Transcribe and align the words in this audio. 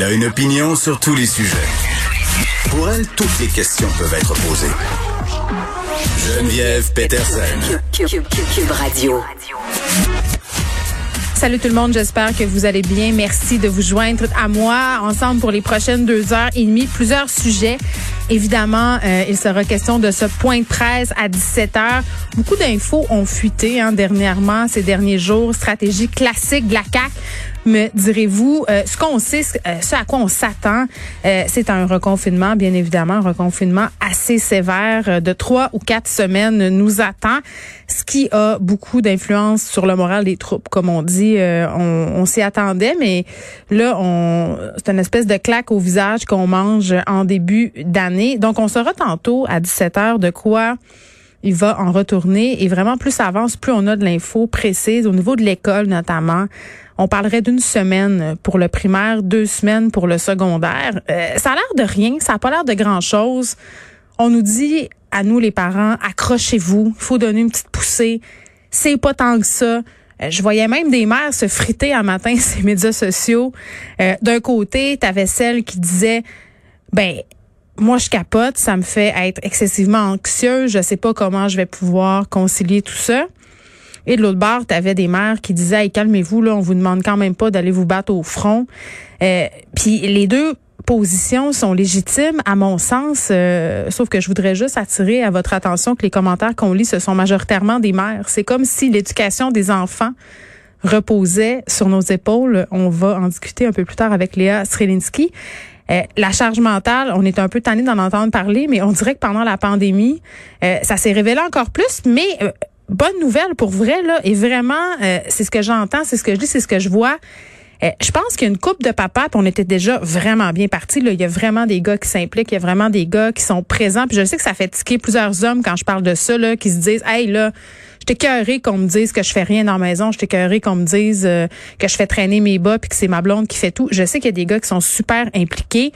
Elle 0.00 0.06
a 0.06 0.12
une 0.12 0.24
opinion 0.24 0.76
sur 0.76 0.98
tous 0.98 1.14
les 1.14 1.26
sujets. 1.26 1.58
Pour 2.70 2.88
elle, 2.88 3.06
toutes 3.08 3.38
les 3.38 3.48
questions 3.48 3.86
peuvent 3.98 4.14
être 4.14 4.32
posées. 4.32 4.66
Geneviève 6.26 6.90
Peterson. 6.94 7.42
Cube, 7.92 8.70
Radio. 8.70 9.22
Salut 11.34 11.58
tout 11.58 11.68
le 11.68 11.74
monde, 11.74 11.92
j'espère 11.92 12.34
que 12.34 12.44
vous 12.44 12.64
allez 12.64 12.80
bien. 12.80 13.12
Merci 13.12 13.58
de 13.58 13.68
vous 13.68 13.82
joindre 13.82 14.24
à 14.42 14.48
moi 14.48 15.00
ensemble 15.02 15.38
pour 15.38 15.50
les 15.50 15.60
prochaines 15.60 16.06
deux 16.06 16.32
heures 16.32 16.50
et 16.54 16.64
demie. 16.64 16.86
Plusieurs 16.86 17.28
sujets. 17.28 17.76
Évidemment, 18.30 18.98
euh, 19.04 19.24
il 19.28 19.36
sera 19.36 19.64
question 19.64 19.98
de 19.98 20.10
ce 20.10 20.24
point 20.24 20.60
de 20.60 20.64
presse 20.64 21.12
à 21.16 21.28
17 21.28 21.76
heures. 21.76 22.02
Beaucoup 22.36 22.56
d'infos 22.56 23.04
ont 23.10 23.26
fuité 23.26 23.80
hein, 23.80 23.92
dernièrement, 23.92 24.66
ces 24.66 24.82
derniers 24.82 25.18
jours. 25.18 25.54
Stratégie 25.54 26.08
classique 26.08 26.68
de 26.68 26.74
la 26.74 26.84
CAQ 26.90 27.10
me 27.66 27.88
direz-vous. 27.94 28.64
Euh, 28.68 28.82
ce 28.86 28.96
qu'on 28.96 29.18
sait, 29.18 29.42
euh, 29.66 29.80
ce 29.80 29.94
à 29.94 30.04
quoi 30.04 30.18
on 30.18 30.28
s'attend, 30.28 30.86
euh, 31.24 31.44
c'est 31.46 31.70
un 31.70 31.86
reconfinement, 31.86 32.56
bien 32.56 32.72
évidemment, 32.74 33.14
un 33.14 33.20
reconfinement 33.20 33.86
assez 34.00 34.38
sévère 34.38 35.20
de 35.20 35.32
trois 35.32 35.68
ou 35.72 35.78
quatre 35.78 36.08
semaines 36.08 36.68
nous 36.68 37.00
attend, 37.00 37.38
ce 37.86 38.04
qui 38.04 38.28
a 38.32 38.58
beaucoup 38.58 39.00
d'influence 39.00 39.62
sur 39.62 39.86
le 39.86 39.96
moral 39.96 40.24
des 40.24 40.36
troupes, 40.36 40.68
comme 40.68 40.88
on 40.88 41.02
dit. 41.02 41.36
on, 41.38 42.12
on 42.16 42.26
s'y 42.26 42.42
attendait, 42.42 42.94
mais 42.98 43.24
là, 43.70 43.96
on, 43.98 44.56
c'est 44.76 44.90
une 44.90 44.98
espèce 44.98 45.26
de 45.26 45.36
claque 45.36 45.70
au 45.70 45.78
visage 45.78 46.24
qu'on 46.24 46.46
mange 46.46 46.94
en 47.06 47.24
début 47.24 47.72
d'année. 47.76 48.38
Donc, 48.38 48.58
on 48.58 48.68
sera 48.68 48.92
tantôt 48.94 49.46
à 49.48 49.60
17 49.60 49.96
heures 49.98 50.18
de 50.18 50.30
quoi 50.30 50.76
il 51.42 51.54
va 51.54 51.80
en 51.80 51.92
retourner. 51.92 52.62
Et 52.62 52.68
vraiment, 52.68 52.96
plus 52.96 53.12
ça 53.12 53.26
avance, 53.26 53.56
plus 53.56 53.72
on 53.72 53.86
a 53.86 53.96
de 53.96 54.04
l'info 54.04 54.46
précise 54.46 55.06
au 55.06 55.12
niveau 55.12 55.36
de 55.36 55.42
l'école 55.42 55.86
notamment. 55.86 56.46
On 56.98 57.08
parlerait 57.08 57.40
d'une 57.40 57.60
semaine 57.60 58.36
pour 58.42 58.58
le 58.58 58.68
primaire, 58.68 59.22
deux 59.22 59.46
semaines 59.46 59.90
pour 59.90 60.06
le 60.06 60.18
secondaire. 60.18 61.00
Euh, 61.08 61.28
ça 61.36 61.52
a 61.52 61.54
l'air 61.54 61.86
de 61.86 61.90
rien, 61.90 62.16
ça 62.20 62.34
n'a 62.34 62.38
pas 62.38 62.50
l'air 62.50 62.64
de 62.64 62.74
grand-chose. 62.74 63.56
On 64.18 64.28
nous 64.28 64.42
dit 64.42 64.90
à 65.10 65.22
nous 65.22 65.38
les 65.38 65.50
parents, 65.50 65.94
accrochez-vous, 66.02 66.92
il 66.94 67.02
faut 67.02 67.16
donner 67.16 67.40
une 67.40 67.50
petite 67.50 67.70
poussée. 67.70 68.20
C'est 68.70 68.98
pas 68.98 69.14
tant 69.14 69.38
que 69.38 69.46
ça. 69.46 69.80
Euh, 70.22 70.30
je 70.30 70.42
voyais 70.42 70.68
même 70.68 70.90
des 70.90 71.06
mères 71.06 71.32
se 71.32 71.48
friter 71.48 71.94
un 71.94 72.02
matin 72.02 72.34
les 72.56 72.62
médias 72.62 72.92
sociaux. 72.92 73.52
Euh, 74.00 74.14
d'un 74.20 74.40
côté, 74.40 74.98
tu 75.00 75.06
avais 75.06 75.26
celle 75.26 75.64
qui 75.64 75.80
disait, 75.80 76.22
ben 76.92 77.22
moi 77.78 77.98
je 77.98 78.10
capote, 78.10 78.58
ça 78.58 78.76
me 78.76 78.82
fait 78.82 79.12
être 79.16 79.40
excessivement 79.42 80.12
anxieuse, 80.12 80.70
je 80.70 80.82
sais 80.82 80.96
pas 80.96 81.14
comment 81.14 81.48
je 81.48 81.56
vais 81.56 81.66
pouvoir 81.66 82.28
concilier 82.28 82.82
tout 82.82 82.92
ça. 82.92 83.26
Et 84.06 84.16
de 84.16 84.22
l'autre 84.22 84.38
bord, 84.38 84.66
tu 84.66 84.74
avais 84.74 84.94
des 84.94 85.08
mères 85.08 85.40
qui 85.40 85.54
disaient 85.54 85.88
calmez-vous 85.90 86.42
là, 86.42 86.54
on 86.54 86.60
vous 86.60 86.74
demande 86.74 87.02
quand 87.02 87.16
même 87.16 87.34
pas 87.34 87.50
d'aller 87.50 87.70
vous 87.70 87.86
battre 87.86 88.12
au 88.12 88.22
front. 88.22 88.66
Euh, 89.22 89.46
puis 89.74 90.00
les 90.00 90.26
deux 90.26 90.54
positions 90.86 91.52
sont 91.52 91.72
légitimes 91.72 92.40
à 92.44 92.56
mon 92.56 92.78
sens, 92.78 93.28
euh, 93.30 93.90
sauf 93.90 94.08
que 94.08 94.20
je 94.20 94.26
voudrais 94.26 94.54
juste 94.54 94.76
attirer 94.76 95.22
à 95.22 95.30
votre 95.30 95.52
attention 95.52 95.94
que 95.94 96.02
les 96.02 96.10
commentaires 96.10 96.56
qu'on 96.56 96.72
lit, 96.72 96.84
ce 96.84 96.98
sont 96.98 97.14
majoritairement 97.14 97.80
des 97.80 97.92
mères. 97.92 98.28
C'est 98.28 98.44
comme 98.44 98.64
si 98.64 98.90
l'éducation 98.90 99.50
des 99.50 99.70
enfants 99.70 100.12
reposait 100.82 101.62
sur 101.68 101.88
nos 101.88 102.00
épaules. 102.00 102.66
On 102.70 102.88
va 102.88 103.20
en 103.20 103.28
discuter 103.28 103.66
un 103.66 103.72
peu 103.72 103.84
plus 103.84 103.96
tard 103.96 104.12
avec 104.12 104.36
Léa 104.36 104.64
Strelinski. 104.64 105.30
Euh, 105.90 106.02
la 106.16 106.32
charge 106.32 106.60
mentale, 106.60 107.12
on 107.14 107.24
est 107.24 107.38
un 107.38 107.48
peu 107.48 107.60
tanné 107.60 107.82
d'en 107.82 107.98
entendre 107.98 108.30
parler, 108.30 108.66
mais 108.68 108.82
on 108.82 108.92
dirait 108.92 109.14
que 109.14 109.20
pendant 109.20 109.44
la 109.44 109.56
pandémie, 109.56 110.22
euh, 110.62 110.78
ça 110.82 110.96
s'est 110.96 111.12
révélé 111.12 111.40
encore 111.40 111.70
plus. 111.70 112.02
Mais 112.06 112.26
euh, 112.42 112.50
bonne 112.88 113.18
nouvelle 113.20 113.54
pour 113.56 113.70
vrai 113.70 114.02
là, 114.02 114.20
et 114.24 114.34
vraiment, 114.34 114.74
c'est 115.28 115.44
ce 115.44 115.50
que 115.50 115.62
j'entends, 115.62 116.04
c'est 116.04 116.16
ce 116.16 116.24
que 116.24 116.32
je 116.34 116.38
dis, 116.38 116.46
c'est 116.46 116.60
ce 116.60 116.68
que 116.68 116.78
je 116.78 116.88
vois. 116.88 117.18
Je 117.82 118.10
pense 118.10 118.36
qu'il 118.36 118.42
y 118.42 118.50
a 118.50 118.52
une 118.52 118.58
coupe 118.58 118.82
de 118.82 118.90
papa, 118.90 119.28
puis 119.30 119.40
on 119.40 119.46
était 119.46 119.64
déjà 119.64 119.98
vraiment 119.98 120.50
bien 120.50 120.68
partis. 120.68 121.00
Là. 121.00 121.12
Il 121.12 121.20
y 121.20 121.24
a 121.24 121.28
vraiment 121.28 121.66
des 121.66 121.80
gars 121.80 121.98
qui 121.98 122.08
s'impliquent, 122.08 122.52
il 122.52 122.54
y 122.54 122.58
a 122.58 122.60
vraiment 122.60 122.90
des 122.90 123.06
gars 123.06 123.32
qui 123.32 123.42
sont 123.42 123.62
présents. 123.62 124.06
Puis 124.06 124.16
je 124.16 124.24
sais 124.24 124.36
que 124.36 124.42
ça 124.42 124.54
fait 124.54 124.68
tiquer 124.68 124.98
plusieurs 124.98 125.44
hommes 125.44 125.62
quand 125.62 125.76
je 125.76 125.84
parle 125.84 126.02
de 126.02 126.14
ça, 126.14 126.36
là, 126.36 126.56
qui 126.56 126.70
se 126.70 126.78
disent 126.78 127.02
Hey 127.06 127.26
là, 127.26 127.52
J'étais 128.00 128.14
cœurée 128.14 128.60
qu'on 128.60 128.78
me 128.78 128.86
dise 128.88 129.12
que 129.12 129.22
je 129.22 129.30
fais 129.30 129.42
rien 129.42 129.64
dans 129.64 129.74
la 129.74 129.78
maison. 129.78 130.10
J'étais 130.10 130.26
cœurée 130.26 130.60
qu'on 130.60 130.74
me 130.74 130.84
dise 130.84 131.24
euh, 131.26 131.46
que 131.78 131.86
je 131.86 131.96
fais 131.96 132.06
traîner 132.06 132.40
mes 132.40 132.58
bas 132.58 132.78
puis 132.78 132.88
que 132.88 132.96
c'est 132.96 133.08
ma 133.08 133.20
blonde 133.20 133.46
qui 133.46 133.58
fait 133.58 133.70
tout. 133.70 133.88
Je 133.90 134.04
sais 134.04 134.20
qu'il 134.20 134.28
y 134.28 134.30
a 134.30 134.32
des 134.32 134.46
gars 134.46 134.58
qui 134.58 134.68
sont 134.68 134.80
super 134.80 135.28
impliqués. 135.34 135.92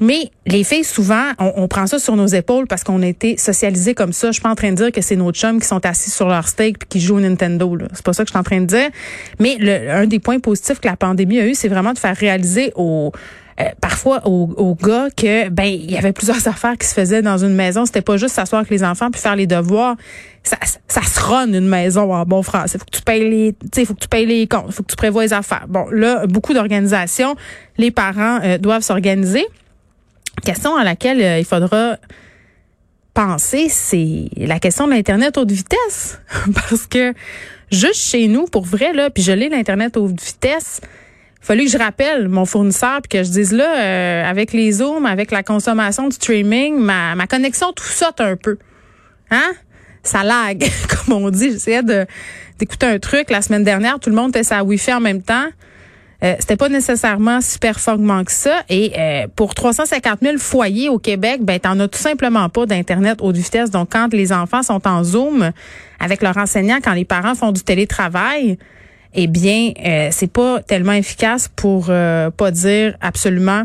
Mais 0.00 0.30
les 0.46 0.64
filles, 0.64 0.84
souvent, 0.84 1.32
on, 1.38 1.68
prend 1.68 1.86
ça 1.86 1.98
sur 1.98 2.16
nos 2.16 2.26
épaules 2.26 2.66
parce 2.66 2.82
qu'on 2.82 3.02
a 3.02 3.06
été 3.06 3.36
socialisés 3.36 3.94
comme 3.94 4.12
ça. 4.12 4.28
Je 4.28 4.32
suis 4.32 4.42
pas 4.42 4.50
en 4.50 4.54
train 4.54 4.70
de 4.70 4.76
dire 4.76 4.90
que 4.90 5.02
c'est 5.02 5.16
nos 5.16 5.32
chums 5.32 5.60
qui 5.60 5.66
sont 5.66 5.84
assis 5.84 6.10
sur 6.10 6.28
leur 6.28 6.48
steak 6.48 6.78
puis 6.78 6.88
qui 6.88 7.00
jouent 7.00 7.16
au 7.16 7.20
Nintendo. 7.20 7.76
C'est 7.92 8.04
pas 8.04 8.14
ça 8.14 8.24
que 8.24 8.28
je 8.28 8.32
suis 8.32 8.38
en 8.38 8.42
train 8.42 8.60
de 8.60 8.66
dire. 8.66 8.88
Mais 9.38 9.56
le, 9.60 9.90
un 9.90 10.06
des 10.06 10.18
points 10.18 10.40
positifs 10.40 10.80
que 10.80 10.88
la 10.88 10.96
pandémie 10.96 11.38
a 11.38 11.46
eu, 11.46 11.54
c'est 11.54 11.68
vraiment 11.68 11.92
de 11.92 11.98
faire 11.98 12.16
réaliser 12.16 12.72
aux 12.74 13.12
euh, 13.60 13.64
parfois 13.82 14.26
aux, 14.26 14.74
gars 14.82 15.08
que 15.14 15.50
ben 15.50 15.64
il 15.64 15.90
y 15.90 15.98
avait 15.98 16.12
plusieurs 16.12 16.46
affaires 16.48 16.78
qui 16.78 16.86
se 16.86 16.94
faisaient 16.94 17.22
dans 17.22 17.38
une 17.38 17.54
maison. 17.54 17.84
C'était 17.84 18.00
pas 18.00 18.16
juste 18.16 18.34
s'asseoir 18.34 18.60
avec 18.60 18.70
les 18.70 18.82
enfants 18.82 19.10
puis 19.10 19.20
faire 19.20 19.36
les 19.36 19.46
devoirs. 19.46 19.96
Ça, 20.42 20.56
ça 20.88 21.02
se 21.02 21.20
run 21.20 21.52
une 21.52 21.68
maison 21.68 22.12
en 22.14 22.24
bon 22.24 22.42
français. 22.42 22.78
Faut 22.78 22.84
que 22.86 22.96
tu 22.96 23.02
payes 23.02 23.28
les, 23.28 23.54
tu 23.70 23.84
faut 23.84 23.94
que 23.94 24.00
tu 24.00 24.08
payes 24.08 24.26
les 24.26 24.46
comptes, 24.46 24.72
faut 24.72 24.82
que 24.82 24.90
tu 24.90 24.96
prévois 24.96 25.22
les 25.22 25.32
affaires. 25.32 25.66
Bon, 25.68 25.86
là, 25.90 26.26
beaucoup 26.26 26.54
d'organisations, 26.54 27.36
les 27.76 27.90
parents 27.90 28.40
euh, 28.42 28.58
doivent 28.58 28.82
s'organiser. 28.82 29.46
Question 30.44 30.76
à 30.76 30.84
laquelle 30.84 31.20
euh, 31.20 31.38
il 31.38 31.44
faudra 31.44 31.98
penser, 33.14 33.68
c'est 33.68 34.28
la 34.36 34.58
question 34.58 34.86
de 34.86 34.92
l'internet 34.92 35.36
haute 35.36 35.50
vitesse, 35.50 36.20
parce 36.54 36.86
que 36.86 37.12
juste 37.70 38.00
chez 38.00 38.26
nous, 38.28 38.46
pour 38.46 38.64
vrai 38.64 38.92
là, 38.92 39.10
puis 39.10 39.22
je 39.22 39.32
l'ai 39.32 39.48
l'internet 39.48 39.96
haute 39.96 40.20
vitesse 40.20 40.80
fallu 41.42 41.64
que 41.64 41.70
je 41.70 41.78
rappelle 41.78 42.28
mon 42.28 42.46
fournisseur 42.46 43.02
puis 43.02 43.18
que 43.18 43.24
je 43.24 43.30
dise 43.30 43.52
là, 43.52 43.76
euh, 43.76 44.24
avec 44.30 44.52
les 44.52 44.72
zooms, 44.72 45.04
avec 45.04 45.30
la 45.30 45.42
consommation 45.42 46.08
de 46.08 46.12
streaming, 46.12 46.78
ma, 46.78 47.14
ma 47.14 47.26
connexion 47.26 47.72
tout 47.72 47.84
saute 47.84 48.20
un 48.20 48.36
peu. 48.36 48.56
Hein? 49.30 49.52
Ça 50.02 50.22
lag, 50.22 50.64
comme 50.88 51.14
on 51.14 51.30
dit. 51.30 51.52
J'essayais 51.52 51.82
d'écouter 52.58 52.86
un 52.86 52.98
truc 52.98 53.30
la 53.30 53.42
semaine 53.42 53.64
dernière. 53.64 53.98
Tout 53.98 54.10
le 54.10 54.16
monde 54.16 54.30
était 54.30 54.44
sa 54.44 54.62
Wi-Fi 54.62 54.94
en 54.94 55.00
même 55.00 55.22
temps. 55.22 55.48
Euh, 56.22 56.34
c'était 56.38 56.56
pas 56.56 56.68
nécessairement 56.68 57.40
si 57.40 57.58
performant 57.58 58.24
que 58.24 58.32
ça. 58.32 58.62
Et 58.68 58.92
euh, 58.96 59.26
pour 59.34 59.54
350 59.54 60.20
000 60.22 60.38
foyers 60.38 60.88
au 60.88 60.98
Québec, 60.98 61.40
ben 61.42 61.58
t'en 61.58 61.78
as 61.80 61.88
tout 61.88 61.98
simplement 61.98 62.48
pas 62.48 62.66
d'internet 62.66 63.18
haute 63.20 63.36
vitesse. 63.36 63.70
Donc 63.70 63.88
quand 63.92 64.12
les 64.12 64.32
enfants 64.32 64.62
sont 64.62 64.86
en 64.86 65.02
Zoom 65.02 65.50
avec 65.98 66.22
leur 66.22 66.36
enseignant, 66.36 66.78
quand 66.82 66.92
les 66.92 67.04
parents 67.04 67.34
font 67.34 67.52
du 67.52 67.62
télétravail, 67.62 68.58
eh 69.14 69.26
bien, 69.26 69.72
euh, 69.84 70.08
c'est 70.10 70.30
pas 70.30 70.60
tellement 70.62 70.92
efficace 70.92 71.48
pour 71.54 71.86
euh, 71.88 72.30
pas 72.30 72.50
dire 72.50 72.96
absolument 73.00 73.64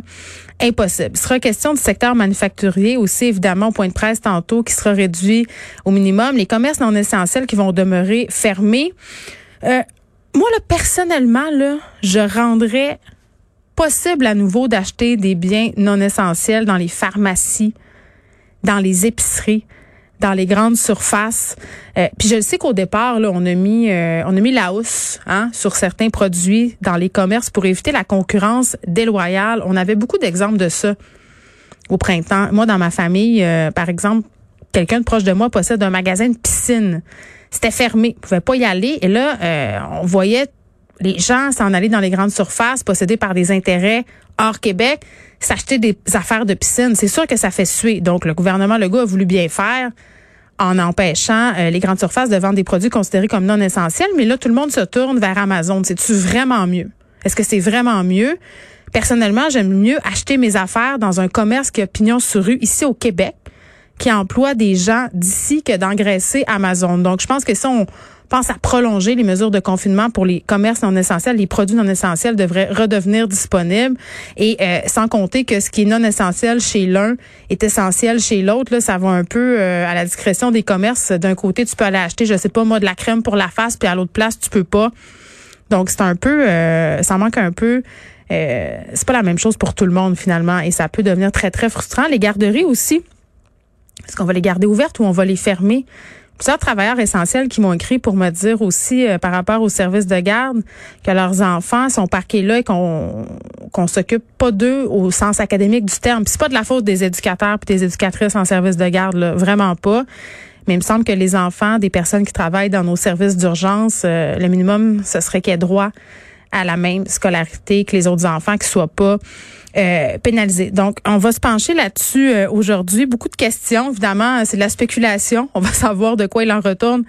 impossible. 0.62 1.12
Il 1.14 1.18
sera 1.18 1.40
question 1.40 1.74
du 1.74 1.80
secteur 1.80 2.16
manufacturier 2.16 2.98
aussi, 2.98 3.26
évidemment, 3.26 3.68
au 3.68 3.72
point 3.72 3.88
de 3.88 3.94
presse 3.94 4.20
tantôt, 4.20 4.64
qui 4.64 4.74
sera 4.74 4.92
réduit 4.92 5.46
au 5.86 5.92
minimum. 5.92 6.36
Les 6.36 6.46
commerces 6.46 6.80
non 6.80 6.94
essentiels 6.96 7.46
qui 7.46 7.56
vont 7.56 7.72
demeurer 7.72 8.28
fermés. 8.30 8.94
Euh, 9.64 9.82
moi, 10.38 10.48
personnellement, 10.68 11.50
là, 11.52 11.78
je 12.02 12.20
rendrais 12.20 13.00
possible 13.76 14.26
à 14.26 14.34
nouveau 14.34 14.68
d'acheter 14.68 15.18
des 15.18 15.36
biens 15.36 15.72
non 15.78 16.00
essentiels 16.00 16.66
dans 16.66 16.78
les 16.78 16.88
pharmacies, 16.88 17.74
dans 18.64 18.80
les 18.80 19.06
épiceries 19.06 19.66
dans 20.20 20.34
les 20.34 20.46
grandes 20.46 20.78
surfaces. 20.78 21.56
Euh, 21.98 22.08
puis 22.18 22.28
je 22.28 22.42
sais 22.42 22.58
qu'au 22.58 22.74
départ, 22.74 23.20
là, 23.20 23.30
on 23.34 23.46
a 23.46 23.54
mis 23.54 23.90
euh, 23.92 24.24
on 24.26 24.36
a 24.36 24.40
mis 24.40 24.52
la 24.52 24.74
hausse 24.74 25.20
hein, 25.26 25.50
sur 25.54 25.76
certains 25.76 26.10
produits 26.10 26.78
dans 26.82 26.96
les 26.96 27.10
commerces 27.10 27.50
pour 27.50 27.66
éviter 27.66 27.92
la 27.92 28.04
concurrence 28.04 28.78
déloyale. 28.88 29.62
On 29.66 29.76
avait 29.76 29.96
beaucoup 29.96 30.18
d'exemples 30.18 30.58
de 30.58 30.70
ça 30.70 30.96
au 31.90 31.98
printemps. 31.98 32.50
Moi, 32.52 32.66
dans 32.66 32.78
ma 32.78 32.92
famille, 32.92 33.44
euh, 33.44 33.72
par 33.72 33.90
exemple, 33.90 34.28
quelqu'un 34.72 35.00
de 35.00 35.06
proche 35.06 35.24
de 35.24 35.34
moi 35.34 35.50
possède 35.50 35.82
un 35.84 35.90
magasin 35.90 36.30
de 36.30 36.38
piscine. 36.38 37.02
C'était 37.52 37.72
fermé, 37.72 38.16
on 38.18 38.20
pouvait 38.22 38.42
pas 38.42 38.56
y 38.56 38.66
aller. 38.66 39.00
Et 39.02 39.08
là, 39.08 39.38
on 40.02 40.06
voyait 40.06 40.48
les 41.00 41.20
gens 41.20 41.52
s'en 41.52 41.74
aller 41.74 41.90
dans 41.90 42.00
les 42.00 42.10
grandes 42.10 42.32
surfaces 42.32 42.84
possédées 42.84 43.18
par 43.18 43.34
des 43.34 43.52
intérêts 43.52 44.06
hors 44.40 44.60
Québec, 44.60 45.02
s'acheter 45.40 45.80
des 45.80 45.98
affaires 46.14 46.46
de 46.46 46.54
piscine. 46.54 46.96
C'est 46.96 47.08
sûr 47.08 47.28
que 47.28 47.36
ça 47.36 47.52
fait 47.52 47.66
suer. 47.66 48.02
Donc, 48.02 48.26
le 48.26 48.34
gouvernement 48.34 48.78
Legault 48.78 49.00
a 49.00 49.06
voulu 49.06 49.26
bien 49.26 49.50
faire 49.50 49.92
en 50.60 50.80
empêchant 50.80 51.54
euh, 51.58 51.70
les 51.70 51.80
grandes 51.80 52.00
surfaces 52.00 52.30
de 52.30 52.38
vendre 52.38 52.56
des 52.56 52.64
produits 52.64 52.90
considérés 52.90 53.28
comme 53.28 53.46
non 53.46 53.60
essentiels. 53.62 54.10
Mais 54.16 54.26
là, 54.26 54.38
tout 54.38 54.48
le 54.48 54.56
monde 54.56 54.72
se 54.72 54.82
tourne 54.82 55.20
vers 55.20 55.38
Amazon. 55.38 55.82
C'est-tu 55.84 56.14
vraiment 56.14 56.66
mieux? 56.66 56.90
Est-ce 57.24 57.36
que 57.36 57.44
c'est 57.44 57.60
vraiment 57.60 58.04
mieux? 58.04 58.38
Personnellement, 58.92 59.50
j'aime 59.50 59.74
mieux 59.74 59.98
acheter 60.04 60.38
mes 60.38 60.56
affaires 60.56 60.98
dans 60.98 61.20
un 61.20 61.28
commerce 61.28 61.72
qui 61.72 61.82
a 61.82 61.88
pignon 61.88 62.20
sur 62.20 62.44
rue 62.44 62.58
ici 62.62 62.86
au 62.86 62.94
Québec, 62.94 63.36
qui 63.98 64.12
emploie 64.12 64.54
des 64.54 64.76
gens 64.76 65.08
d'ici 65.14 65.64
que 65.64 65.76
d'engraisser 65.76 66.44
Amazon. 66.48 66.98
Donc, 66.98 67.22
je 67.22 67.28
pense 67.28 67.44
que 67.44 67.56
si 67.56 67.66
on 67.66 67.86
pense 68.30 68.50
à 68.50 68.56
prolonger 68.56 69.16
les 69.16 69.24
mesures 69.24 69.52
de 69.52 69.60
confinement 69.60 70.10
pour 70.10 70.26
les 70.26 70.42
commerces 70.42 70.82
non 70.82 70.96
essentiels, 70.98 71.38
les 71.38 71.48
produits 71.48 71.78
non 71.78 71.88
essentiels 71.88 72.36
devraient 72.36 72.68
redevenir 72.70 73.28
disponibles. 73.28 73.96
Et 74.36 74.58
euh, 74.60 74.80
sans 74.88 75.08
compter 75.08 75.46
que 75.46 75.60
ce 75.62 75.70
qui 75.70 75.84
est 75.84 75.86
non 75.86 76.04
essentiel 76.04 76.60
chez 76.60 76.86
l'un 76.86 77.16
est 77.50 77.64
essentiel 77.64 78.20
chez 78.20 78.42
l'autre. 78.42 78.74
Là, 78.74 78.82
ça 78.82 78.98
va 78.98 79.10
un 79.10 79.24
peu 79.24 79.58
euh, 79.60 79.90
à 79.90 79.94
la 79.94 80.04
discrétion 80.04 80.52
des 80.52 80.64
commerces. 80.64 81.12
D'un 81.14 81.36
côté, 81.36 81.66
tu 81.66 81.76
peux 81.76 81.86
aller 81.86 81.98
acheter, 81.98 82.26
je 82.26 82.36
sais 82.36 82.50
pas 82.50 82.66
moi, 82.66 82.80
de 82.80 82.86
la 82.86 82.96
crème 82.96 83.24
pour 83.24 83.38
la 83.38 83.48
face, 83.48 83.78
puis 83.78 83.88
à 83.88 83.96
l'autre 83.96 84.12
place, 84.12 84.38
tu 84.38 84.50
peux 84.50 84.66
pas. 84.66 84.92
Donc 85.70 85.90
c'est 85.90 86.02
un 86.02 86.16
peu, 86.16 86.48
euh, 86.48 87.02
ça 87.04 87.18
manque 87.18 87.38
un 87.38 87.52
peu 87.52 87.84
euh, 88.32 88.78
c'est 88.94 89.08
pas 89.08 89.14
la 89.14 89.24
même 89.24 89.38
chose 89.38 89.56
pour 89.56 89.74
tout 89.74 89.86
le 89.86 89.92
monde 89.92 90.18
finalement 90.18 90.60
et 90.60 90.72
ça 90.72 90.90
peut 90.90 91.04
devenir 91.04 91.32
très 91.32 91.52
très 91.52 91.70
frustrant. 91.70 92.08
Les 92.10 92.20
garderies 92.20 92.66
aussi, 92.66 93.04
est-ce 94.06 94.16
qu'on 94.16 94.26
va 94.26 94.34
les 94.34 94.42
garder 94.42 94.68
ouvertes 94.68 95.00
ou 95.00 95.04
on 95.04 95.12
va 95.12 95.26
les 95.26 95.36
fermer? 95.36 95.86
plusieurs 96.38 96.60
travailleurs 96.60 97.00
essentiels 97.00 97.48
qui 97.48 97.62
m'ont 97.62 97.74
écrit 97.74 98.00
pour 98.00 98.16
me 98.16 98.30
dire 98.30 98.62
aussi 98.62 99.08
euh, 99.08 99.18
par 99.18 99.32
rapport 99.32 99.62
aux 99.62 99.70
services 99.70 100.06
de 100.06 100.20
garde 100.20 100.62
que 101.04 101.12
leurs 101.12 101.42
enfants 101.42 101.90
sont 101.90 102.08
parqués 102.08 102.42
là 102.42 102.60
et 102.60 102.64
qu'on 102.64 103.26
qu'on 103.72 103.88
s'occupe 103.88 104.24
pas 104.38 104.52
d'eux 104.52 104.86
au 104.86 105.12
sens 105.12 105.40
académique 105.40 105.86
du 105.86 106.00
terme. 106.00 106.24
Puis 106.24 106.32
c'est 106.32 106.40
pas 106.40 106.50
de 106.50 106.54
la 106.54 106.64
faute 106.64 106.84
des 106.84 107.04
éducateurs 107.04 107.58
et 107.62 107.66
des 107.66 107.84
éducatrices 107.84 108.36
en 108.36 108.46
service 108.46 108.78
de 108.78 108.88
garde, 108.88 109.16
là, 109.16 109.34
vraiment 109.34 109.76
pas. 109.76 110.06
Mais 110.68 110.76
il 110.76 110.78
me 110.78 110.84
semble 110.84 111.04
que 111.04 111.12
les 111.12 111.36
enfants 111.36 111.80
des 111.80 111.90
personnes 111.90 112.26
qui 112.26 112.34
travaillent 112.34 112.70
dans 112.70 112.84
nos 112.84 112.96
services 112.96 113.36
d'urgence, 113.36 114.04
euh, 114.06 114.38
le 114.38 114.48
minimum, 114.48 115.02
ce 115.04 115.20
serait 115.20 115.42
qu'ils 115.42 115.54
aient 115.54 115.58
droit 115.58 115.92
à 116.52 116.64
la 116.64 116.78
même 116.78 117.06
scolarité 117.08 117.86
que 117.86 117.96
les 117.96 118.08
autres 118.08 118.26
enfants, 118.26 118.58
qui 118.58 118.68
soient 118.68 118.88
pas 118.88 119.18
euh, 119.78 120.18
pénalisés. 120.18 120.72
Donc, 120.72 120.98
on 121.06 121.18
va 121.18 121.32
se 121.32 121.40
pencher 121.40 121.74
là-dessus 121.74 122.32
euh, 122.32 122.50
aujourd'hui. 122.50 123.06
Beaucoup 123.06 123.30
de 123.30 123.36
questions, 123.36 123.92
évidemment, 123.92 124.44
c'est 124.44 124.58
de 124.58 124.62
la 124.62 124.70
spéculation. 124.70 125.50
On 125.54 125.60
va 125.60 125.70
savoir 125.74 126.18
de 126.18 126.26
quoi 126.26 126.44
il 126.44 126.52
en 126.52 126.62
retourne 126.62 127.04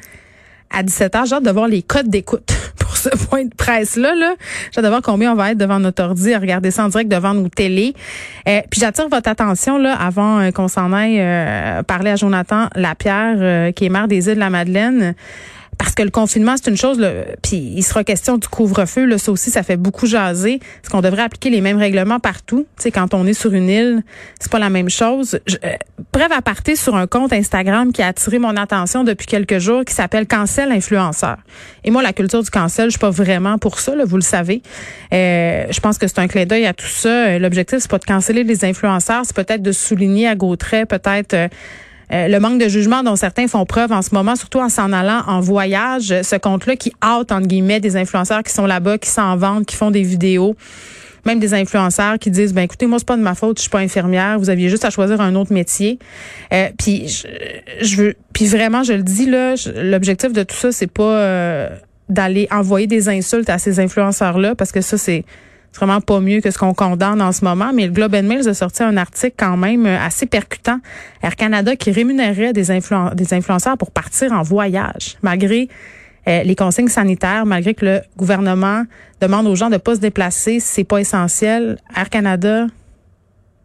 à 0.71 0.83
17 0.83 1.15
h 1.15 1.29
J'ai 1.29 1.35
hâte 1.37 1.45
de 1.45 1.51
voir 1.51 1.67
les 1.67 1.81
codes 1.81 2.09
d'écoute 2.09 2.53
pour 2.79 2.97
ce 2.97 3.09
point 3.09 3.45
de 3.45 3.55
presse-là. 3.55 4.15
Là. 4.15 4.35
J'ai 4.71 4.81
hâte 4.81 4.85
de 4.85 4.89
voir 4.91 5.01
combien 5.01 5.33
on 5.33 5.35
va 5.35 5.53
être 5.53 5.59
devant 5.59 5.81
notre 5.81 6.03
ordi 6.03 6.35
à 6.35 6.39
regarder 6.39 6.71
ça 6.71 6.85
en 6.85 6.89
direct 6.89 7.11
devant 7.11 7.33
nos 7.33 7.49
télés. 7.49 7.95
Euh, 8.47 8.61
puis 8.71 8.81
j'attire 8.81 9.09
votre 9.09 9.31
attention 9.31 9.79
là 9.79 9.95
avant 9.95 10.41
euh, 10.41 10.51
qu'on 10.51 10.69
s'en 10.69 10.93
aille 10.93 11.25
parler 11.87 12.11
à 12.11 12.17
Jonathan 12.17 12.69
Lapierre, 12.75 13.73
qui 13.73 13.87
est 13.87 13.89
maire 13.89 14.09
des 14.09 14.29
îles 14.29 14.35
de 14.35 14.41
la 14.41 14.51
Madeleine 14.51 15.15
parce 15.79 15.95
que 15.95 16.03
le 16.03 16.11
confinement, 16.11 16.57
c'est 16.57 16.71
une 16.71 16.77
chose, 16.77 17.01
puis 17.43 17.57
il 17.57 17.83
sera 17.85 18.03
question 18.03 18.37
du 18.37 18.49
couvre-feu, 18.49 19.05
là, 19.05 19.17
ça 19.17 19.31
aussi, 19.31 19.51
ça 19.51 19.63
fait 19.63 19.77
beaucoup 19.77 20.07
jaser. 20.07 20.55
Est-ce 20.55 20.91
qu'on 20.91 21.01
devrait 21.01 21.23
appliquer 21.23 21.51
les 21.51 21.61
mêmes 21.61 21.79
règlements 21.79 22.19
partout? 22.19 22.67
Tu 22.77 22.83
sais, 22.83 22.91
quand 22.91 23.15
on 23.15 23.27
est 23.27 23.33
sur 23.33 23.53
une 23.55 23.69
île, 23.69 24.03
c'est 24.41 24.51
pas 24.51 24.59
la 24.59 24.71
même 24.71 24.91
chose. 24.91 25.39
Je, 25.47 25.57
euh, 25.65 25.77
bref, 26.13 26.29
à 26.37 26.43
partir 26.43 26.77
sur 26.77 26.97
un 26.97 27.07
compte 27.07 27.33
Instagram 27.33 27.93
qui 27.93 28.03
a 28.03 28.09
attiré 28.09 28.41
mon 28.41 28.57
attention 28.57 29.05
depuis 29.05 29.27
quelques 29.27 29.59
jours, 29.61 29.85
qui 29.85 29.95
s'appelle 29.95 30.27
Cancel 30.27 30.73
Influenceur. 30.73 31.37
Et 31.85 31.93
moi, 31.93 32.03
la 32.03 32.13
culture 32.13 32.43
du 32.43 32.51
cancel, 32.51 32.87
je 32.87 32.91
suis 32.91 32.99
pas 32.99 33.11
vraiment 33.11 33.57
pour 33.59 33.79
ça, 33.79 33.95
là, 33.95 34.05
vous 34.05 34.17
le 34.17 34.23
savez. 34.23 34.63
Euh, 35.13 35.65
je 35.71 35.81
pense 35.81 35.97
que 35.97 36.09
c'est 36.09 36.19
un 36.19 36.27
clin 36.27 36.45
d'œil 36.45 36.67
à 36.67 36.75
tout 36.75 36.87
ça. 36.87 37.09
Euh, 37.09 37.39
l'objectif, 37.39 37.79
c'est 37.79 37.91
pas 37.91 37.99
de 37.99 38.05
canceller 38.05 38.43
les 38.43 38.65
influenceurs, 38.65 39.23
c'est 39.25 39.37
peut-être 39.37 39.63
de 39.63 39.73
souligner 39.73 40.27
à 40.27 40.35
gros 40.35 40.57
traits, 40.57 40.89
peut-être... 40.89 41.35
Euh, 41.35 41.49
euh, 42.13 42.29
le 42.29 42.41
manque 42.41 42.61
de 42.61 42.69
jugement 42.69 43.03
dont 43.03 43.17
certains 43.17 43.49
font 43.49 43.67
preuve 43.67 43.93
en 43.93 44.03
ce 44.03 44.15
moment, 44.15 44.37
surtout 44.37 44.61
en 44.61 44.69
s'en 44.69 44.93
allant 44.93 45.23
en 45.27 45.41
voyage, 45.41 46.15
ce 46.23 46.37
compte-là 46.37 46.77
qui 46.77 46.93
hâte, 47.03 47.33
entre 47.33 47.47
guillemets, 47.47 47.81
des 47.81 47.97
influenceurs 47.97 48.43
qui 48.43 48.53
sont 48.53 48.67
là-bas, 48.67 48.99
qui 48.99 49.11
s'en 49.11 49.37
vendent, 49.37 49.67
qui 49.67 49.77
font 49.77 49.91
des 49.91 50.03
vidéos. 50.03 50.57
Même 51.27 51.41
des 51.41 51.53
influenceurs 51.53 52.19
qui 52.19 52.31
disent 52.31 52.55
ben 52.55 52.63
écoutez 52.63 52.87
moi 52.87 52.99
c'est 52.99 53.07
pas 53.07 53.17
de 53.17 53.23
ma 53.23 53.35
faute 53.35 53.59
je 53.59 53.63
suis 53.63 53.71
pas 53.71 53.81
infirmière 53.81 54.39
vous 54.39 54.51
aviez 54.51 54.69
juste 54.69 54.85
à 54.85 54.91
choisir 54.91 55.21
un 55.21 55.35
autre 55.35 55.53
métier. 55.53 55.99
Euh, 56.53 56.69
puis 56.79 57.09
je, 57.83 57.97
veux 57.97 58.15
puis 58.33 58.47
vraiment 58.47 58.83
je 58.83 58.95
le 58.95 59.03
dis 59.03 59.27
là 59.27 59.55
l'objectif 59.77 60.33
de 60.33 60.43
tout 60.43 60.55
ça 60.55 60.73
c'est 60.73 60.91
pas 60.91 61.03
euh, 61.03 61.69
d'aller 62.09 62.49
envoyer 62.51 62.87
des 62.87 63.09
insultes 63.09 63.51
à 63.51 63.59
ces 63.59 63.81
influenceurs 63.81 64.39
là 64.39 64.55
parce 64.55 64.73
que 64.73 64.81
ça 64.81 64.97
c'est 64.97 65.25
c'est 65.73 65.85
vraiment 65.85 66.01
pas 66.01 66.21
mieux 66.21 66.41
que 66.41 66.51
ce 66.51 66.59
qu'on 66.59 66.75
condamne 66.75 67.21
en 67.21 67.33
ce 67.33 67.45
moment, 67.45 67.73
mais 67.75 67.87
le 67.87 67.93
Globe 67.93 68.15
and 68.15 68.25
Mail 68.25 68.49
a 68.49 68.55
sorti 68.55 68.83
un 68.83 68.97
article 68.97 69.35
quand 69.37 69.57
même 69.57 69.87
euh, 69.87 69.99
assez 69.99 70.27
percutant. 70.27 70.81
Air 71.23 71.37
Canada 71.37 71.77
qui 71.77 71.91
rémunérait 71.91 72.53
des, 72.53 72.71
influenceurs 72.71 73.77
pour 73.77 73.91
partir 73.91 74.33
en 74.33 74.43
voyage, 74.43 75.17
malgré 75.23 75.69
euh, 76.27 76.43
les 76.43 76.55
consignes 76.55 76.89
sanitaires, 76.89 77.47
malgré 77.47 77.75
que 77.75 77.85
le 77.85 78.01
gouvernement 78.17 78.85
demande 79.21 79.47
aux 79.47 79.55
gens 79.55 79.71
de 79.71 79.77
pas 79.77 79.95
se 79.95 80.01
déplacer 80.01 80.61
c'est 80.61 80.85
pas 80.85 80.99
essentiel. 80.99 81.79
Air 81.97 82.11
Canada 82.11 82.67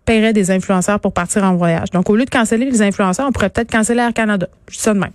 paierait 0.05 0.33
des 0.33 0.51
influenceurs 0.51 0.99
pour 0.99 1.13
partir 1.13 1.43
en 1.43 1.55
voyage. 1.55 1.89
Donc, 1.91 2.09
au 2.09 2.15
lieu 2.15 2.25
de 2.25 2.29
canceller 2.29 2.69
les 2.69 2.81
influenceurs, 2.81 3.27
on 3.27 3.31
pourrait 3.31 3.49
peut-être 3.49 3.71
canceller 3.71 4.01
Air 4.01 4.13
Canada. 4.13 4.47
Je 4.67 4.75
dis 4.75 4.81
ça 4.81 4.93
de 4.93 4.99
même. 4.99 5.11